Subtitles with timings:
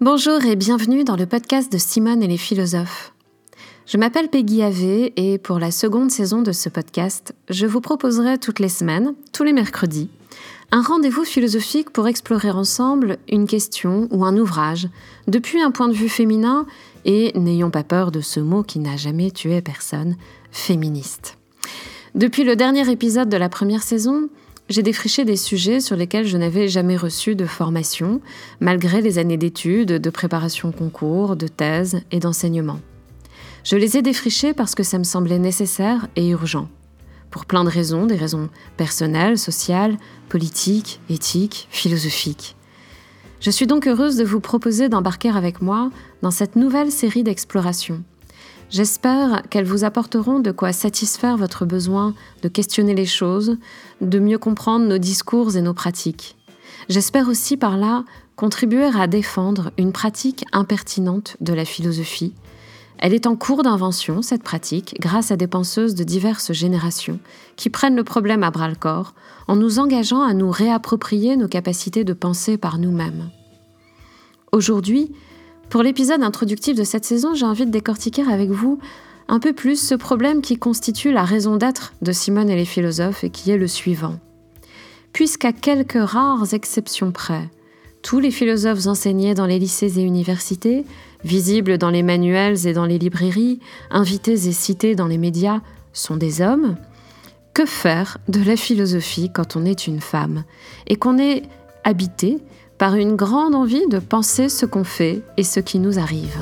[0.00, 3.12] Bonjour et bienvenue dans le podcast de Simone et les philosophes.
[3.86, 8.38] Je m'appelle Peggy Ave et pour la seconde saison de ce podcast, je vous proposerai
[8.38, 10.08] toutes les semaines, tous les mercredis,
[10.72, 14.88] un rendez-vous philosophique pour explorer ensemble une question ou un ouvrage
[15.28, 16.66] depuis un point de vue féminin
[17.04, 20.16] et, n'ayons pas peur de ce mot qui n'a jamais tué personne,
[20.56, 21.38] féministe.
[22.14, 24.28] Depuis le dernier épisode de la première saison,
[24.68, 28.20] j'ai défriché des sujets sur lesquels je n'avais jamais reçu de formation,
[28.60, 32.80] malgré les années d'études, de préparation concours, de thèse et d'enseignement.
[33.64, 36.68] Je les ai défrichés parce que ça me semblait nécessaire et urgent.
[37.30, 39.98] Pour plein de raisons, des raisons personnelles, sociales,
[40.28, 42.56] politiques, éthiques, philosophiques.
[43.40, 45.90] Je suis donc heureuse de vous proposer d'embarquer avec moi
[46.22, 48.02] dans cette nouvelle série d'explorations
[48.68, 53.56] J'espère qu'elles vous apporteront de quoi satisfaire votre besoin de questionner les choses,
[54.00, 56.36] de mieux comprendre nos discours et nos pratiques.
[56.88, 58.04] J'espère aussi par là
[58.34, 62.34] contribuer à défendre une pratique impertinente de la philosophie.
[62.98, 67.18] Elle est en cours d'invention, cette pratique, grâce à des penseuses de diverses générations
[67.56, 69.14] qui prennent le problème à bras le corps
[69.48, 73.30] en nous engageant à nous réapproprier nos capacités de penser par nous-mêmes.
[74.50, 75.12] Aujourd'hui,
[75.68, 78.78] pour l'épisode introductif de cette saison, j'ai envie de décortiquer avec vous
[79.28, 83.24] un peu plus ce problème qui constitue la raison d'être de Simone et les philosophes
[83.24, 84.18] et qui est le suivant.
[85.12, 87.48] Puisqu'à quelques rares exceptions près,
[88.02, 90.84] tous les philosophes enseignés dans les lycées et universités,
[91.24, 93.58] visibles dans les manuels et dans les librairies,
[93.90, 95.60] invités et cités dans les médias,
[95.92, 96.76] sont des hommes,
[97.52, 100.44] que faire de la philosophie quand on est une femme
[100.86, 101.42] et qu'on est
[101.82, 102.38] habité
[102.78, 106.36] par une grande envie de penser ce qu'on fait et ce qui nous arrive.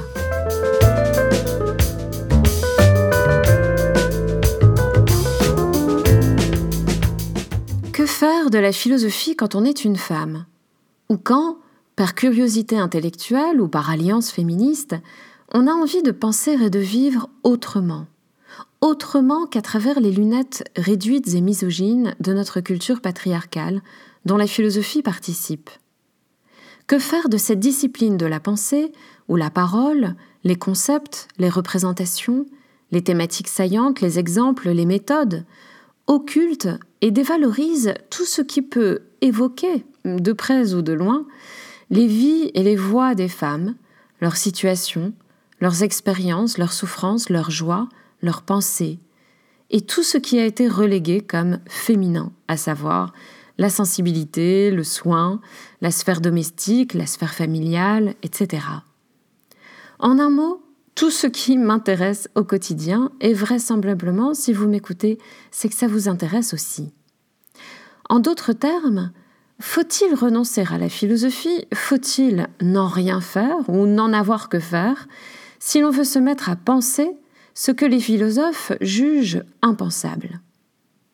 [7.92, 10.46] Que faire de la philosophie quand on est une femme?
[11.08, 11.58] Ou quand,
[11.94, 14.96] par curiosité intellectuelle ou par alliance féministe,
[15.52, 18.06] on a envie de penser et de vivre autrement?
[18.80, 23.80] Autrement qu'à travers les lunettes réduites et misogynes de notre culture patriarcale,
[24.24, 25.70] dont la philosophie participe.
[26.86, 28.92] Que faire de cette discipline de la pensée
[29.28, 30.14] où la parole,
[30.44, 32.44] les concepts, les représentations,
[32.90, 35.44] les thématiques saillantes, les exemples, les méthodes
[36.06, 41.26] occultent et dévalorisent tout ce qui peut évoquer, de près ou de loin,
[41.90, 43.74] les vies et les voix des femmes,
[44.20, 45.14] leurs situations,
[45.60, 47.88] leurs expériences, leurs souffrances, leurs joies,
[48.20, 48.98] leurs pensées,
[49.70, 53.14] et tout ce qui a été relégué comme féminin, à savoir
[53.58, 55.40] la sensibilité, le soin,
[55.80, 58.64] la sphère domestique, la sphère familiale, etc.
[59.98, 60.62] En un mot,
[60.94, 65.18] tout ce qui m'intéresse au quotidien, et vraisemblablement, si vous m'écoutez,
[65.50, 66.92] c'est que ça vous intéresse aussi.
[68.08, 69.12] En d'autres termes,
[69.60, 71.66] faut-il renoncer à la philosophie?
[71.72, 75.08] Faut-il n'en rien faire ou n'en avoir que faire
[75.58, 77.10] si l'on veut se mettre à penser
[77.54, 80.40] ce que les philosophes jugent impensable,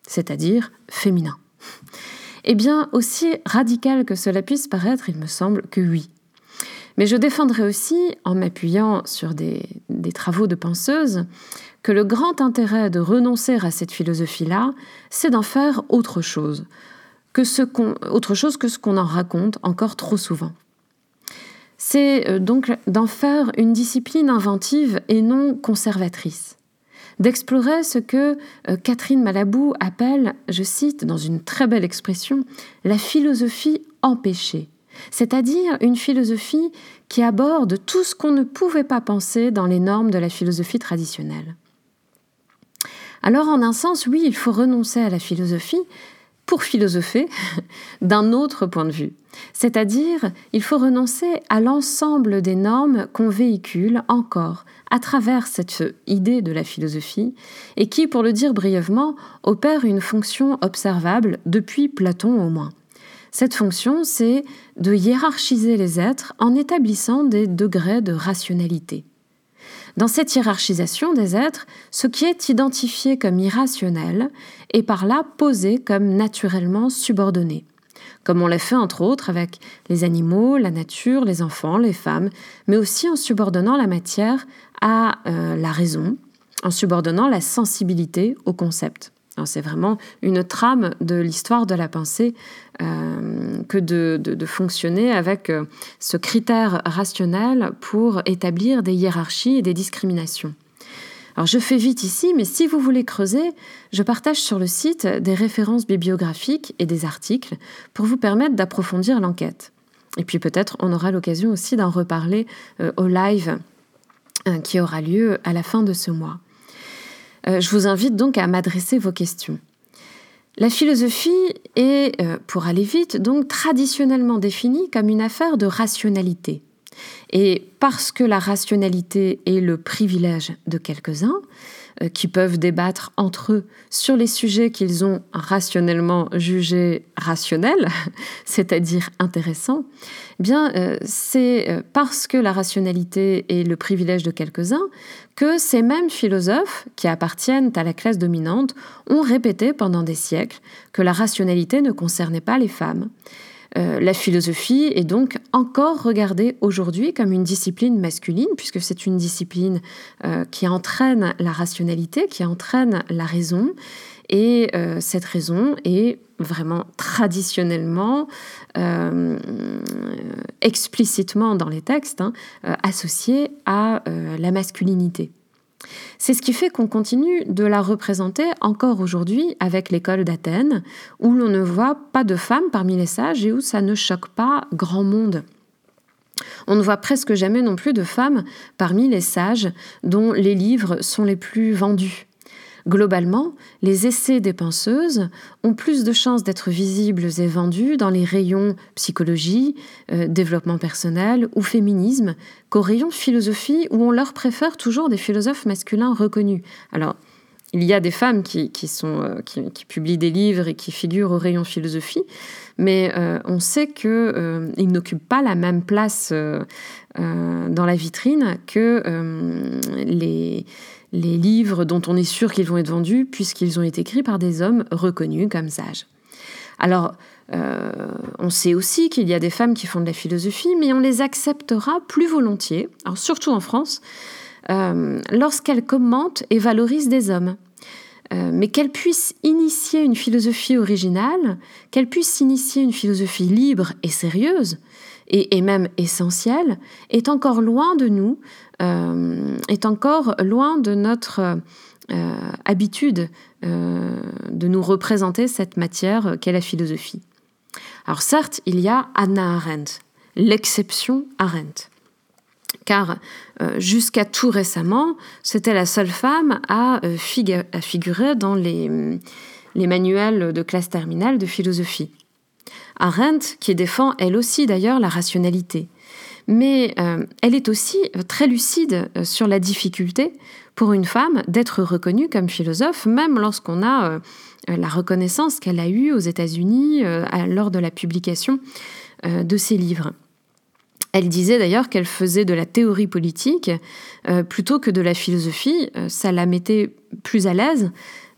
[0.07, 1.40] c'est-à-dire féminin?
[2.43, 6.09] Eh bien, aussi radical que cela puisse paraître, il me semble que oui.
[6.97, 9.63] Mais je défendrai aussi, en m'appuyant sur des,
[10.13, 11.25] travaux de penseuses,
[11.83, 14.73] que le grand intérêt de renoncer à cette philosophie-là,
[15.09, 16.65] c'est d'en faire autre chose,
[17.33, 17.63] que ce
[18.09, 20.51] autre chose que ce qu'on en raconte encore trop souvent.
[21.77, 26.57] C'est euh, donc d'en faire une discipline inventive et non conservatrice
[27.21, 28.37] d'explorer ce que
[28.67, 32.43] euh, Catherine Malabou appelle, je cite dans une très belle expression,
[32.83, 34.69] la philosophie empêchée,
[35.11, 36.71] c'est-à-dire une philosophie
[37.07, 40.79] qui aborde tout ce qu'on ne pouvait pas penser dans les normes de la philosophie
[40.79, 41.55] traditionnelle.
[43.23, 45.81] Alors en un sens, oui, il faut renoncer à la philosophie
[46.51, 47.29] pour philosopher
[48.01, 49.13] d'un autre point de vue.
[49.53, 56.41] C'est-à-dire, il faut renoncer à l'ensemble des normes qu'on véhicule encore à travers cette idée
[56.41, 57.33] de la philosophie,
[57.77, 62.71] et qui, pour le dire brièvement, opère une fonction observable depuis Platon au moins.
[63.31, 64.43] Cette fonction, c'est
[64.75, 69.05] de hiérarchiser les êtres en établissant des degrés de rationalité.
[69.97, 74.29] Dans cette hiérarchisation des êtres, ce qui est identifié comme irrationnel
[74.73, 77.65] est par là posé comme naturellement subordonné
[78.23, 79.59] comme on l'a fait entre autres avec
[79.89, 82.29] les animaux, la nature, les enfants, les femmes,
[82.67, 84.45] mais aussi en subordonnant la matière
[84.81, 86.17] à euh, la raison,
[86.63, 89.11] en subordonnant la sensibilité au concept.
[89.45, 92.35] C'est vraiment une trame de l'histoire de la pensée
[92.81, 95.65] euh, que de, fonctionner avec euh,
[95.99, 100.53] ce critère rationnel pour établir des hiérarchies et des discriminations.
[101.37, 103.53] Alors je fais vite ici, mais si vous voulez creuser,
[103.93, 107.55] je partage sur le site des références bibliographiques et des articles
[107.93, 109.71] pour vous permettre d'approfondir l'enquête.
[110.17, 112.47] Et puis peut-être on aura l'occasion aussi d'en reparler
[112.81, 113.59] euh, au live
[114.63, 116.39] qui aura lieu à la fin de ce mois.
[117.47, 119.59] Euh, je vous invite donc à m'adresser vos questions.
[120.57, 121.29] La philosophie
[121.77, 126.61] est, pour aller vite, donc traditionnellement définie comme une affaire de rationalité.
[127.31, 131.41] Et parce que la rationalité est le privilège de quelques-uns, euh,
[132.13, 137.87] qui peuvent débattre entre eux sur les sujets qu'ils ont rationnellement jugés rationnels,
[138.45, 139.83] c'est-à-dire intéressants,
[140.39, 144.87] eh bien euh, c'est euh, parce que la rationalité est le privilège de quelques-uns
[145.35, 148.75] que ces mêmes philosophes qui appartiennent à la classe dominante
[149.09, 150.59] ont répété pendant des siècles
[150.93, 153.09] que la rationalité ne concernait pas les femmes
[153.77, 159.17] euh, la philosophie est donc encore regardée aujourd'hui comme une discipline masculine, puisque c'est une
[159.17, 159.81] discipline
[160.25, 163.73] euh, qui entraîne la rationalité, qui entraîne la raison.
[164.29, 168.27] Et euh, cette raison est vraiment traditionnellement,
[170.61, 172.33] explicitement dans les textes, hein,
[172.81, 175.31] associée à la masculinité.
[176.17, 180.83] C'est ce qui fait qu'on continue de la représenter encore aujourd'hui avec l'école d'Athènes,
[181.19, 184.29] où l'on ne voit pas de femmes parmi les sages et où ça ne choque
[184.29, 185.43] pas grand monde.
[186.67, 188.43] On ne voit presque jamais non plus de femmes
[188.77, 189.71] parmi les sages
[190.03, 192.27] dont les livres sont les plus vendus.
[192.87, 195.29] Globalement, les essais des penseuses
[195.63, 199.75] ont plus de chances d'être visibles et vendus dans les rayons psychologie,
[200.11, 202.35] euh, développement personnel ou féminisme
[202.69, 206.61] qu'aux rayons philosophie où on leur préfère toujours des philosophes masculins reconnus.
[206.91, 207.15] Alors,
[207.73, 208.71] il y a des femmes qui,
[209.03, 212.23] euh, qui, publient des livres et qui figurent au rayon philosophie,
[212.77, 216.33] mais euh, on sait qu'ils n'occupent pas la même place
[217.13, 219.03] dans la vitrine que
[219.95, 220.65] les
[221.13, 224.39] les livres dont on est sûr qu'ils vont être vendus puisqu'ils ont été écrits par
[224.39, 226.07] des hommes reconnus comme sages.
[226.79, 227.13] Alors,
[227.53, 227.91] euh,
[228.39, 230.99] on sait aussi qu'il y a des femmes qui font de la philosophie, mais on
[230.99, 234.01] les acceptera plus volontiers, alors surtout en France,
[234.71, 237.57] euh, lorsqu'elles commentent et valorisent des hommes.
[238.33, 241.57] Euh, mais qu'elles puissent initier une philosophie originale,
[241.89, 244.77] qu'elles puissent initier une philosophie libre et sérieuse,
[245.33, 246.77] et, même essentielle,
[247.09, 248.39] est encore loin de nous,
[248.81, 251.59] euh, est encore loin de notre
[252.65, 253.29] habitude
[253.63, 257.21] de nous représenter cette matière qu'est la philosophie.
[258.05, 259.99] Alors certes, il y a Anna Arendt,
[260.35, 261.90] l'exception Arendt.
[262.85, 263.17] Car
[263.77, 269.19] jusqu'à tout récemment, c'était la seule femme à, figurer dans les,
[269.75, 272.11] les manuels de classe terminale de philosophie.
[272.99, 275.89] Arendt qui défend elle aussi d'ailleurs la rationalité.
[276.47, 277.97] Mais euh, elle est aussi
[278.27, 280.33] très lucide euh, sur la difficulté
[280.75, 284.19] pour une femme d'être reconnue comme philosophe, même lorsqu'on a euh,
[284.67, 287.03] la reconnaissance qu'elle a eue aux États-Unis
[287.47, 288.59] lors de la publication
[289.23, 290.13] de ses livres.
[291.13, 293.69] Elle disait d'ailleurs qu'elle faisait de la théorie politique
[294.47, 295.89] plutôt que de la philosophie.
[296.07, 296.91] ça la mettait
[297.23, 297.91] plus à l'aise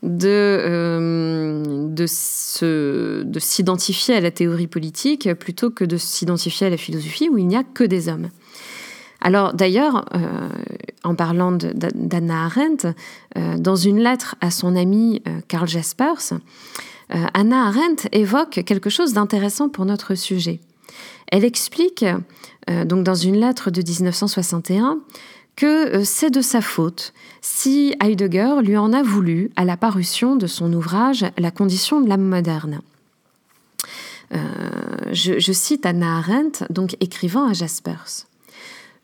[0.04, 7.28] de, euh, de, s'identifier à la théorie politique plutôt que de s'identifier à la philosophie
[7.30, 8.28] où il n'y a que des hommes.
[9.22, 10.48] Alors d'ailleurs, euh,
[11.02, 12.88] en parlant d'Anna Arendt,
[13.38, 16.34] euh, dans une lettre à son ami Karl Jaspers,
[17.08, 20.60] Anna Arendt évoque quelque chose d'intéressant pour notre sujet.
[21.28, 22.04] Elle explique,
[22.68, 25.00] donc dans une lettre de 1961,
[25.56, 30.36] que euh, c'est de sa faute si Heidegger lui en a voulu à la parution
[30.36, 32.80] de son ouvrage La condition de l'âme moderne.
[34.32, 34.38] Euh,
[35.12, 38.26] je, cite Anna Arendt, donc écrivant à Jaspers.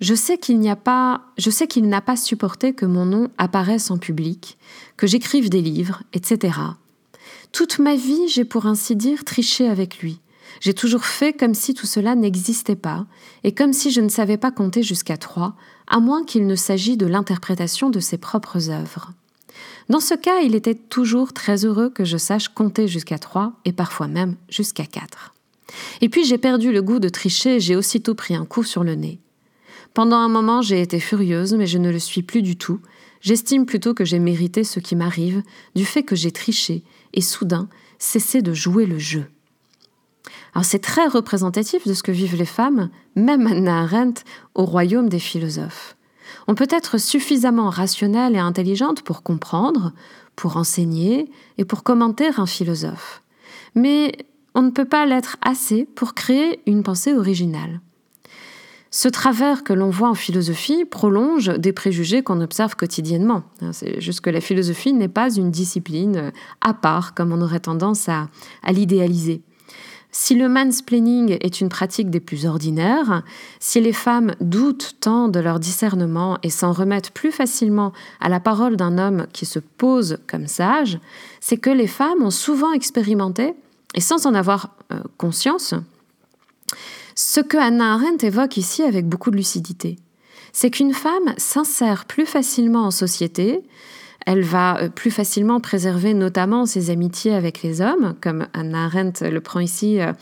[0.00, 3.28] Je sais qu'il n'y a pas, je sais qu'il n'a pas supporté que mon nom
[3.36, 4.56] apparaisse en public,
[4.96, 6.58] que j'écrive des livres, etc.
[7.52, 10.20] Toute ma vie, j'ai pour ainsi dire triché avec lui.
[10.60, 13.06] J'ai toujours fait comme si tout cela n'existait pas,
[13.44, 15.54] et comme si je ne savais pas compter jusqu'à trois,
[15.86, 19.12] à moins qu'il ne s'agît de l'interprétation de ses propres œuvres.
[19.88, 23.72] Dans ce cas, il était toujours très heureux que je sache compter jusqu'à trois, et
[23.72, 25.34] parfois même jusqu'à quatre.
[26.00, 28.84] Et puis j'ai perdu le goût de tricher et j'ai aussitôt pris un coup sur
[28.84, 29.18] le nez.
[29.94, 32.80] Pendant un moment, j'ai été furieuse, mais je ne le suis plus du tout.
[33.20, 35.42] J'estime plutôt que j'ai mérité ce qui m'arrive
[35.74, 39.26] du fait que j'ai triché et soudain cessé de jouer le jeu.
[40.54, 44.22] Alors c'est très représentatif de ce que vivent les femmes, même Anna Arendt,
[44.54, 45.96] au royaume des philosophes.
[46.46, 49.92] On peut être suffisamment rationnelle et intelligente pour comprendre,
[50.36, 53.22] pour enseigner et pour commenter un philosophe.
[53.74, 54.16] Mais
[54.54, 57.80] on ne peut pas l'être assez pour créer une pensée originale.
[58.92, 63.44] Ce travers que l'on voit en philosophie prolonge des préjugés qu'on observe quotidiennement.
[63.70, 68.08] C'est juste que la philosophie n'est pas une discipline à part, comme on aurait tendance
[68.08, 68.28] à,
[68.64, 69.42] à l'idéaliser.
[70.12, 73.22] Si le mansplaining est une pratique des plus ordinaires,
[73.60, 78.40] si les femmes doutent tant de leur discernement et s'en remettent plus facilement à la
[78.40, 80.98] parole d'un homme qui se pose comme sage,
[81.40, 83.54] c'est que les femmes ont souvent expérimenté,
[83.94, 85.74] et sans en avoir euh, conscience,
[87.14, 89.96] ce que Anna Arendt évoque ici avec beaucoup de lucidité.
[90.52, 93.62] C'est qu'une femme s'insère plus facilement en société,
[94.26, 99.28] elle va euh, plus facilement préserver notamment ses amitiés avec les hommes, comme Anna Arendt
[99.28, 100.12] le prend ici euh,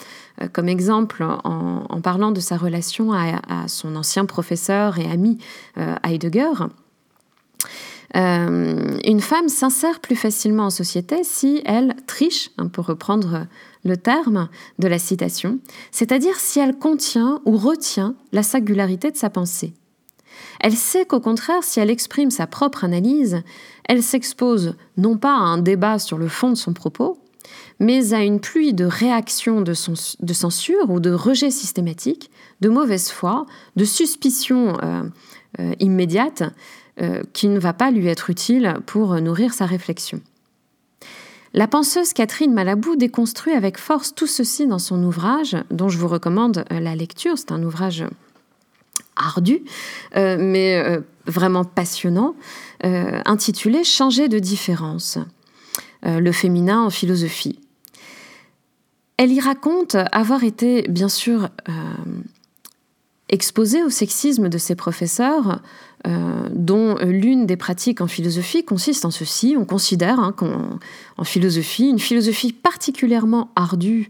[0.40, 5.38] euh, comme exemple en, parlant de sa relation à, son ancien professeur et ami
[6.05, 6.52] Heidegger.
[8.14, 13.47] une femme s'insère plus facilement en société si elle triche, hein, pour reprendre
[13.85, 15.59] le terme de la citation,
[15.90, 19.75] c'est-à-dire si elle contient ou retient la singularité de sa pensée.
[20.61, 23.42] Elle sait qu'au contraire, si elle exprime sa propre analyse,
[23.85, 27.18] elle s'expose non pas à un débat sur le fond de son propos,
[27.80, 32.30] mais à une pluie de réactions de, censure ou de rejet systématique,
[32.61, 35.02] de mauvaise foi, de suspicion euh,
[35.61, 36.42] euh, immédiate
[37.00, 40.21] euh, qui ne va pas lui être utile pour nourrir sa réflexion.
[41.54, 46.09] La penseuse Catherine Malabou déconstruit avec force tout ceci dans son ouvrage, dont je vous
[46.09, 47.38] recommande la lecture.
[47.38, 48.04] C'est un ouvrage
[49.19, 49.63] ardu,
[50.17, 52.35] euh, mais euh, vraiment passionnant,
[52.85, 55.19] euh, intitulé Changer de différence,
[56.05, 57.59] le féminin en philosophie.
[59.17, 61.49] Elle y raconte avoir été, bien sûr,
[63.29, 65.61] exposée au sexisme de ses professeurs,
[66.05, 69.57] dont l'une des pratiques en philosophie consiste en ceci.
[69.59, 74.09] On considère hein, qu'en philosophie, une philosophie particulièrement ardue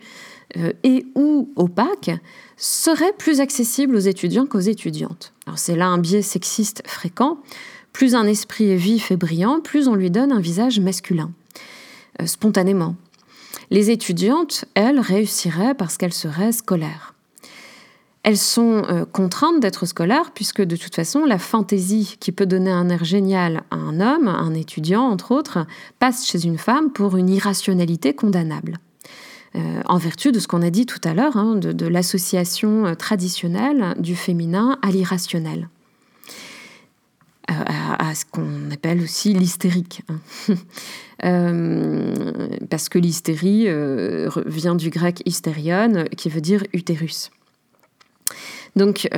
[0.82, 2.10] et ou opaque
[2.56, 5.32] serait plus accessible aux étudiants qu'aux étudiantes.
[5.46, 7.38] Alors c'est là un biais sexiste fréquent.
[7.92, 11.32] Plus un esprit est vif et brillant, plus on lui donne un visage masculin,
[12.20, 12.96] euh, spontanément.
[13.70, 17.14] Les étudiantes, elles, réussiraient parce qu'elles seraient scolaires.
[18.22, 22.70] Elles sont euh, contraintes d'être scolaires puisque de toute façon, la fantaisie qui peut donner
[22.70, 25.66] un air génial à un homme, un étudiant entre autres,
[25.98, 28.78] passe chez une femme pour une irrationalité condamnable.
[29.56, 32.94] Euh, en vertu de ce qu'on a dit tout à l'heure, hein, de, l'association euh,
[32.94, 35.70] traditionnelle du féminin à l'irrationnel,
[37.50, 37.54] euh,
[37.98, 40.02] à, ce qu'on appelle aussi l'hystérique.
[40.08, 40.54] Hein.
[42.70, 43.66] parce que l'hystérie
[44.46, 47.30] vient du grec hystérion, qui veut dire utérus.
[48.76, 49.08] Donc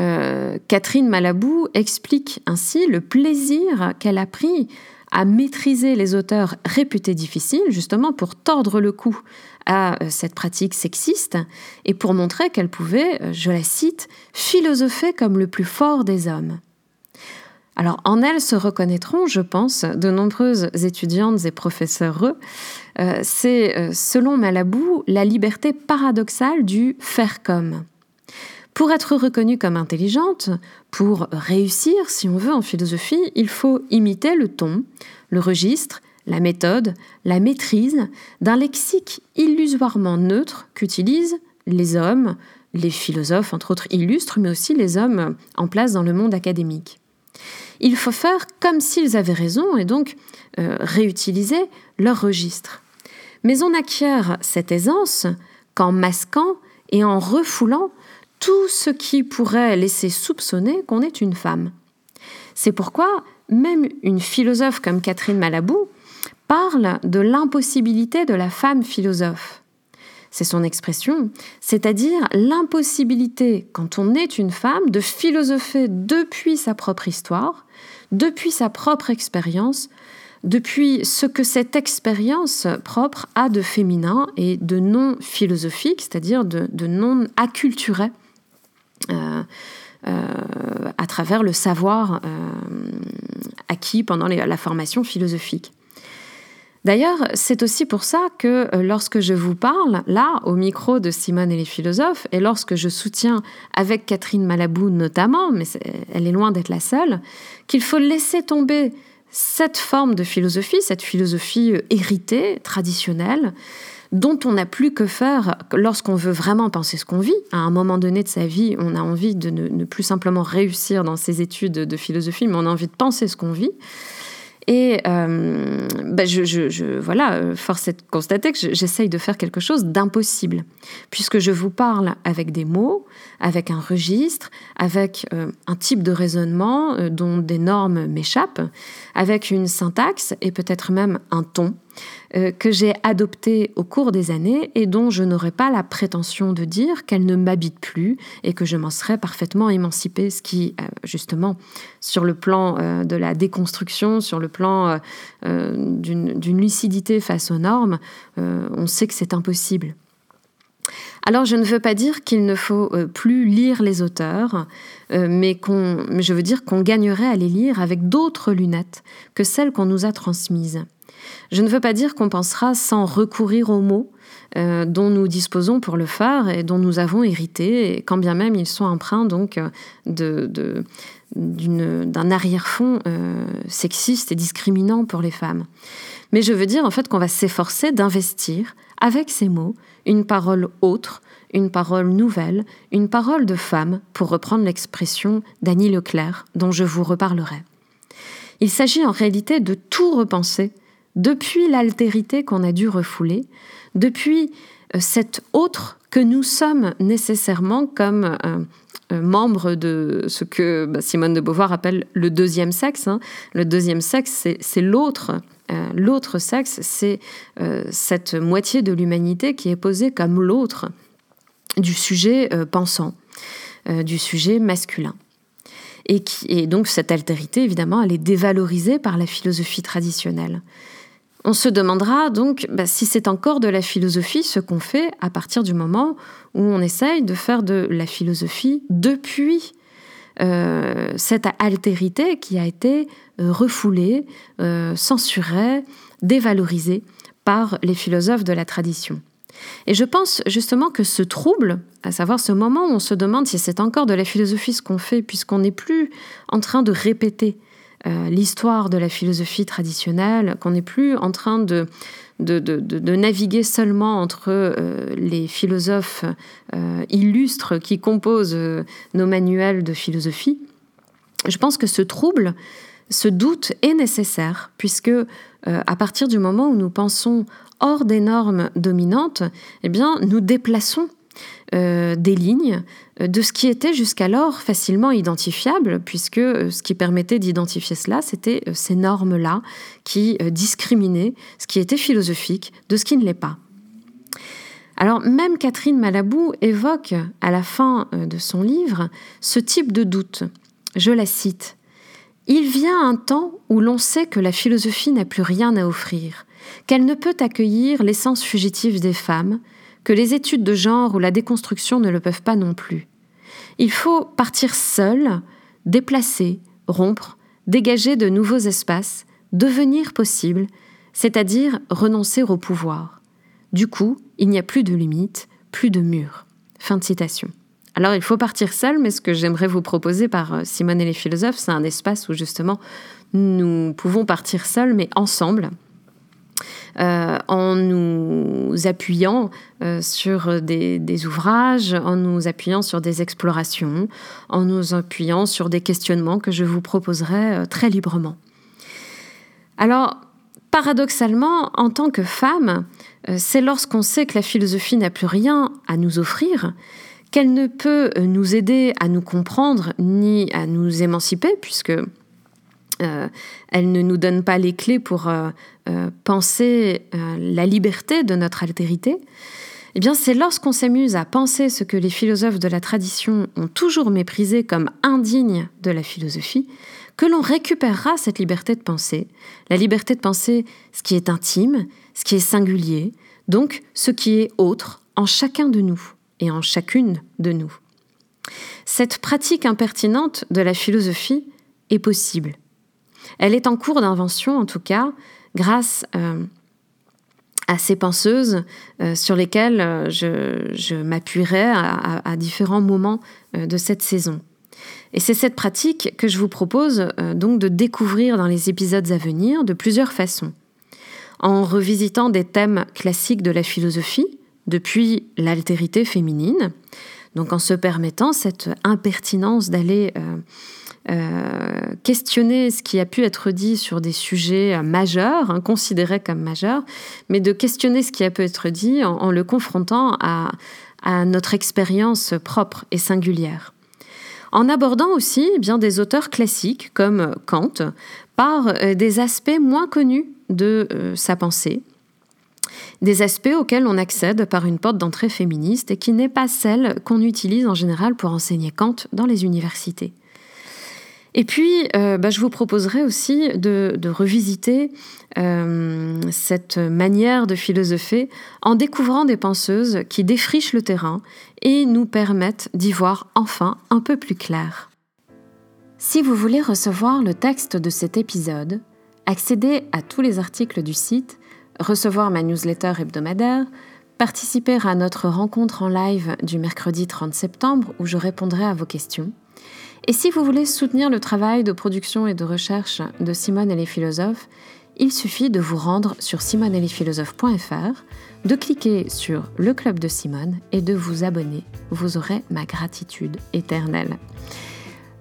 [0.68, 4.68] Catherine Malabou explique ainsi le plaisir qu'elle a pris
[5.12, 9.18] à maîtriser les auteurs réputés difficiles, justement pour tordre le cou
[9.66, 11.38] à euh, cette pratique sexiste
[11.84, 16.28] et pour montrer qu'elle pouvait, euh, je la cite, philosopher comme le plus fort des
[16.28, 16.58] hommes.
[17.76, 22.34] Alors en elle se reconnaîtront, je pense, de nombreuses étudiantes et professeurs.
[22.98, 27.84] Euh, c'est, selon Malabou, la liberté paradoxale du faire comme.
[28.74, 30.50] Pour être reconnue comme intelligente,
[30.90, 34.84] pour réussir, si on veut, en philosophie, il faut imiter le ton,
[35.28, 38.08] le registre, la méthode, la maîtrise
[38.40, 42.36] d'un lexique illusoirement neutre qu'utilisent les hommes,
[42.72, 47.00] les philosophes, entre autres illustres, mais aussi les hommes en place dans le monde académique.
[47.80, 50.16] Il faut faire comme s'ils avaient raison et donc
[50.58, 52.82] euh, réutiliser leur registre.
[53.42, 55.26] Mais on acquiert cette aisance
[55.74, 56.56] qu'en masquant
[56.90, 57.90] et en refoulant
[58.40, 61.72] tout ce qui pourrait laisser soupçonner qu'on est une femme.
[62.54, 65.88] C'est pourquoi même une philosophe comme Catherine Malabou
[66.48, 69.62] parle de l'impossibilité de la femme philosophe.
[70.32, 71.30] C'est son expression,
[71.60, 77.66] c'est-à-dire l'impossibilité, quand on est une femme, de philosopher depuis sa propre histoire,
[78.12, 79.88] depuis sa propre expérience,
[80.44, 86.86] depuis ce que cette expérience propre a de féminin et de non philosophique, c'est-à-dire de,
[86.86, 88.10] non acculturé
[91.00, 92.90] à travers le savoir euh,
[93.68, 95.72] acquis pendant la formation philosophique.
[96.84, 101.10] D'ailleurs, c'est aussi pour ça que euh, lorsque je vous parle, là, au micro de
[101.10, 103.42] Simone et les philosophes, et lorsque je soutiens
[103.74, 105.64] avec Catherine Malabou notamment, mais
[106.14, 107.20] elle est loin d'être la seule,
[107.66, 108.92] qu'il faut laisser tomber
[109.30, 113.52] cette forme de philosophie, cette philosophie euh, héritée, traditionnelle,
[114.12, 117.36] dont on n'a plus que faire lorsqu'on veut vraiment penser ce qu'on vit.
[117.52, 120.42] À un moment donné de sa vie, on a envie de ne, ne plus simplement
[120.42, 123.70] réussir dans ses études de philosophie, mais on a envie de penser ce qu'on vit
[124.72, 129.58] Et euh, bah, je, voilà, euh, force est de constater que j'essaye de faire quelque
[129.58, 130.62] chose d'impossible,
[131.10, 133.04] puisque je vous parle avec des mots,
[133.40, 138.62] avec un registre, avec euh, un type de raisonnement dont des normes m'échappent,
[139.16, 141.74] avec une syntaxe et peut-être même un ton
[142.36, 146.52] euh, que j'ai adoptée au cours des années et dont je n'aurais pas la prétention
[146.52, 150.76] de dire qu'elle ne m'habite plus et que je m'en serais parfaitement émancipée, ce qui,
[150.80, 151.56] euh, justement,
[152.00, 155.00] sur le plan euh, de la déconstruction, sur le plan
[155.42, 157.98] d'une lucidité face aux normes,
[158.36, 159.94] on sait que c'est impossible.
[161.26, 164.66] Alors je ne veux pas dire qu'il ne faut plus lire les auteurs,
[165.10, 169.02] mais je veux dire qu'on gagnerait à les lire avec d'autres lunettes
[169.34, 170.84] que celles qu'on nous a transmises.
[171.52, 174.10] Je ne veux pas dire qu'on pensera sans recourir aux mots
[174.56, 178.56] euh, dont nous disposons pour le faire et dont nous avons hérité, quand bien même
[178.56, 180.82] ils sont empreints donc euh,
[181.36, 185.66] d'un arrière-fond euh, sexiste et discriminant pour les femmes.
[186.32, 190.68] Mais je veux dire en fait qu'on va s'efforcer d'investir avec ces mots une parole
[190.80, 191.22] autre,
[191.54, 197.04] une parole nouvelle, une parole de femme, pour reprendre l'expression d'Annie Leclerc, dont je vous
[197.04, 197.62] reparlerai.
[198.60, 200.72] Il s'agit en réalité de tout repenser
[201.16, 203.44] depuis l'altérité qu'on a dû refouler,
[203.94, 204.52] depuis
[204.94, 208.36] euh, cette autre que nous sommes nécessairement comme
[209.12, 213.08] membres de ce que bah, Simone de Beauvoir appelle le deuxième sexe.
[213.08, 213.20] Hein.
[213.52, 215.40] Le deuxième sexe, c'est l'autre.
[215.70, 217.20] Euh, l'autre sexe, c'est
[217.60, 220.90] euh, cette moitié de l'humanité qui est posée comme l'autre
[221.76, 223.14] du sujet pensant,
[223.88, 225.14] du sujet masculin.
[226.06, 230.62] Et donc cette altérité, évidemment, elle est dévalorisée par la philosophie traditionnelle.
[231.44, 235.30] On se demandera donc bah, si c'est encore de la philosophie ce qu'on fait à
[235.30, 236.16] partir du moment
[236.54, 239.72] où on essaye de faire de la philosophie depuis
[240.40, 243.08] euh, cette altérité qui a été
[243.40, 244.26] euh, refoulée,
[244.60, 245.84] euh, censurée,
[246.22, 247.02] dévalorisée
[247.44, 249.20] par les philosophes de la tradition.
[249.86, 253.46] Et je pense justement que ce trouble, à savoir ce moment où on se demande
[253.46, 256.10] si c'est encore de la philosophie ce qu'on fait, puisqu'on n'est plus
[256.48, 257.58] en train de répéter
[258.06, 261.86] euh, l'histoire de la philosophie traditionnelle, qu'on n'est plus en train de,
[262.38, 266.24] de, naviguer seulement entre euh, les philosophes
[266.74, 268.56] euh, illustres qui composent
[269.12, 270.58] nos manuels de philosophie.
[271.46, 272.54] Je pense que ce trouble,
[273.10, 275.12] ce doute est nécessaire, puisque
[275.66, 277.44] à partir du moment où nous pensons
[277.80, 279.42] hors des normes dominantes,
[279.82, 281.08] eh bien, nous déplaçons
[281.72, 282.82] euh, des lignes
[283.20, 288.22] euh, de ce qui était jusqu'alors facilement identifiable, puisque euh, ce qui permettait d'identifier cela,
[288.22, 289.62] c'était ces normes-là
[290.02, 293.58] qui discriminaient ce qui était philosophique de ce qui ne l'est pas.
[294.96, 299.08] Alors même Catherine Malabou évoque à la fin de son livre
[299.40, 300.42] ce type de doute.
[300.96, 301.76] Je la cite.
[302.48, 306.46] Il vient un temps où l'on sait que la philosophie n'a plus rien à offrir,
[306.86, 309.60] qu'elle ne peut accueillir l'essence fugitive des femmes,
[310.04, 313.06] que les études de genre ou la déconstruction ne le peuvent pas non plus.
[313.78, 315.40] Il faut partir seul,
[315.86, 320.66] déplacer, rompre, dégager de nouveaux espaces, devenir possible,
[321.12, 323.20] c'est-à-dire renoncer au pouvoir.
[323.72, 326.46] Du coup, il n'y a plus de limites, plus de murs.
[326.78, 327.48] Fin de citation.
[327.94, 331.04] Alors il faut partir seul, mais ce que j'aimerais vous proposer par euh, Simone et
[331.04, 332.78] les philosophes, c'est un espace où justement
[333.32, 335.70] nous pouvons partir seuls, mais ensemble,
[337.00, 339.48] euh, en nous appuyant
[339.82, 344.06] euh, sur des, ouvrages, en nous appuyant sur des explorations,
[344.50, 348.36] en nous appuyant sur des questionnements que je vous proposerai euh, très librement.
[349.78, 350.18] Alors,
[350.70, 352.84] paradoxalement, en tant que femme,
[353.38, 356.74] c'est lorsqu'on sait que la philosophie n'a plus rien à nous offrir
[357.30, 361.92] qu'elle ne peut nous aider à nous comprendre ni à nous émanciper, puisque
[363.00, 363.28] euh,
[363.68, 365.50] elle ne nous donne pas les clés pour euh,
[365.88, 369.16] euh, penser la liberté de notre altérité,
[369.94, 373.68] eh bien c'est lorsqu'on s'amuse à penser ce que les philosophes de la tradition ont
[373.68, 376.68] toujours méprisé comme indigne de la philosophie,
[377.16, 379.28] que l'on récupérera cette liberté de penser,
[379.68, 383.12] la liberté de penser ce qui est intime, ce qui est singulier,
[383.48, 386.00] donc ce qui est autre en chacun de nous
[386.38, 387.72] et en chacune de nous.
[388.84, 391.44] Cette pratique impertinente de la philosophie
[391.90, 392.54] est possible.
[393.38, 395.12] Elle est en cours d'invention, en tout cas,
[395.54, 396.44] grâce euh,
[397.68, 398.64] à ces penseuses
[399.00, 403.20] euh, sur lesquelles euh, je, m'appuierai à, différents moments
[403.54, 404.40] de cette saison.
[405.12, 409.18] Et c'est cette pratique que je vous propose donc de découvrir dans les épisodes à
[409.18, 410.52] venir de plusieurs façons.
[411.40, 416.70] En revisitant des thèmes classiques de la philosophie, depuis l'altérité féminine,
[417.34, 420.12] donc en se permettant cette impertinence d'aller
[421.08, 426.40] euh, questionner ce qui a pu être dit sur des sujets majeurs, hein, considérés comme
[426.40, 426.82] majeurs,
[427.28, 430.50] mais de questionner ce qui a pu être dit en, le confrontant à,
[431.24, 433.72] notre expérience propre et singulière.
[434.52, 437.72] En abordant aussi eh bien des auteurs classiques comme Kant
[438.36, 441.82] par euh, des aspects moins connus de euh, sa pensée,
[443.00, 447.00] des aspects auxquels on accède par une porte d'entrée féministe et qui n'est pas celle
[447.04, 450.12] qu'on utilise en général pour enseigner Kant dans les universités.
[451.34, 454.90] Et puis, euh, bah, je vous proposerai aussi de, revisiter
[455.38, 458.28] euh, cette manière de philosopher
[458.62, 461.22] en découvrant des penseuses qui défrichent le terrain
[461.62, 464.90] et nous permettent d'y voir enfin un peu plus clair.
[465.98, 468.80] Si vous voulez recevoir le texte de cet épisode,
[469.26, 471.38] accéder à tous les articles du site,
[471.78, 473.66] recevoir ma newsletter hebdomadaire,
[474.18, 478.86] participer à notre rencontre en live du mercredi 30 septembre où je répondrai à vos
[478.86, 479.32] questions,
[480.10, 483.76] et si vous voulez soutenir le travail de production et de recherche de Simone et
[483.76, 484.48] les philosophes,
[484.96, 488.02] il suffit de vous rendre sur simoneetlesphilosophes.fr,
[488.44, 491.62] de cliquer sur le club de Simone et de vous abonner.
[491.90, 494.18] Vous aurez ma gratitude éternelle.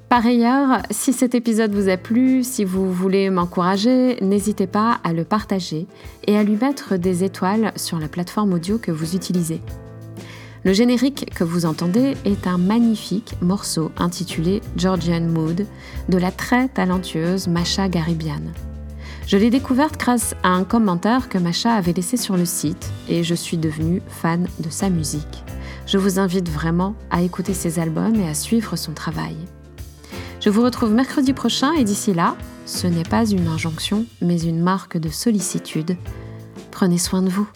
[0.10, 5.14] Par ailleurs, si cet épisode vous a plu, si vous voulez m'encourager, n'hésitez pas à
[5.14, 5.86] le partager
[6.26, 9.62] et à lui mettre des étoiles sur la plateforme audio que vous utilisez.
[10.66, 15.66] Le générique que vous entendez est un magnifique morceau intitulé Georgian Mood
[16.10, 18.42] de la très talentueuse Masha Garibian.
[19.26, 23.24] Je l'ai découverte grâce à un commentaire que Masha avait laissé sur le site et
[23.24, 25.44] je suis devenue fan de sa musique.
[25.86, 29.38] Je vous invite vraiment à écouter ses albums et à suivre son travail.
[30.42, 34.60] Je vous retrouve mercredi prochain et d'ici là, ce n'est pas une injonction mais une
[34.60, 35.96] marque de sollicitude.
[36.72, 37.48] Prenez soin de vous.